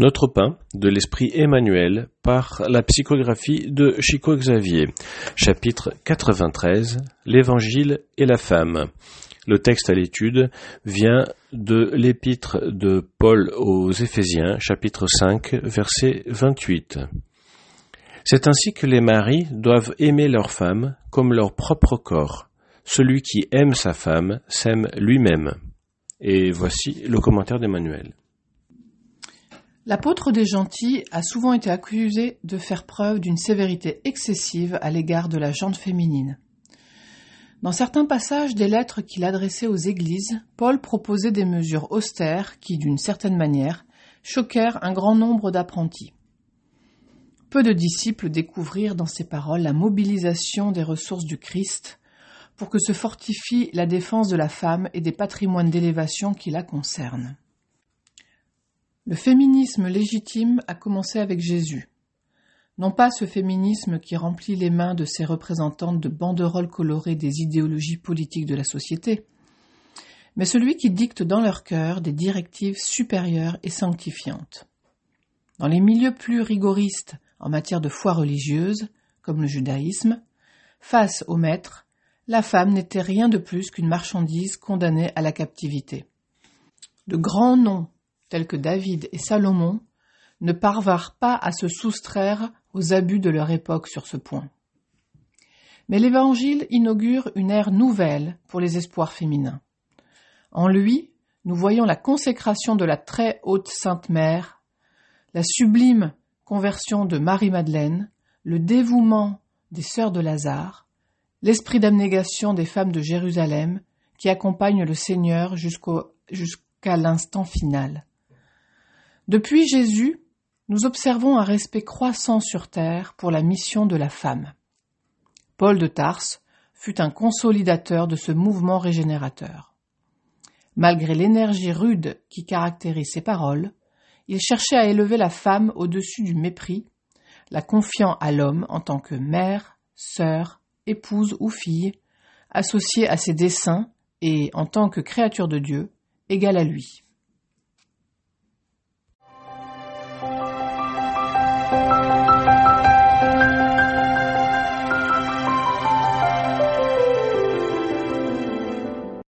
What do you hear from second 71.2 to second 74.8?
dans leur cœur des directives supérieures et sanctifiantes.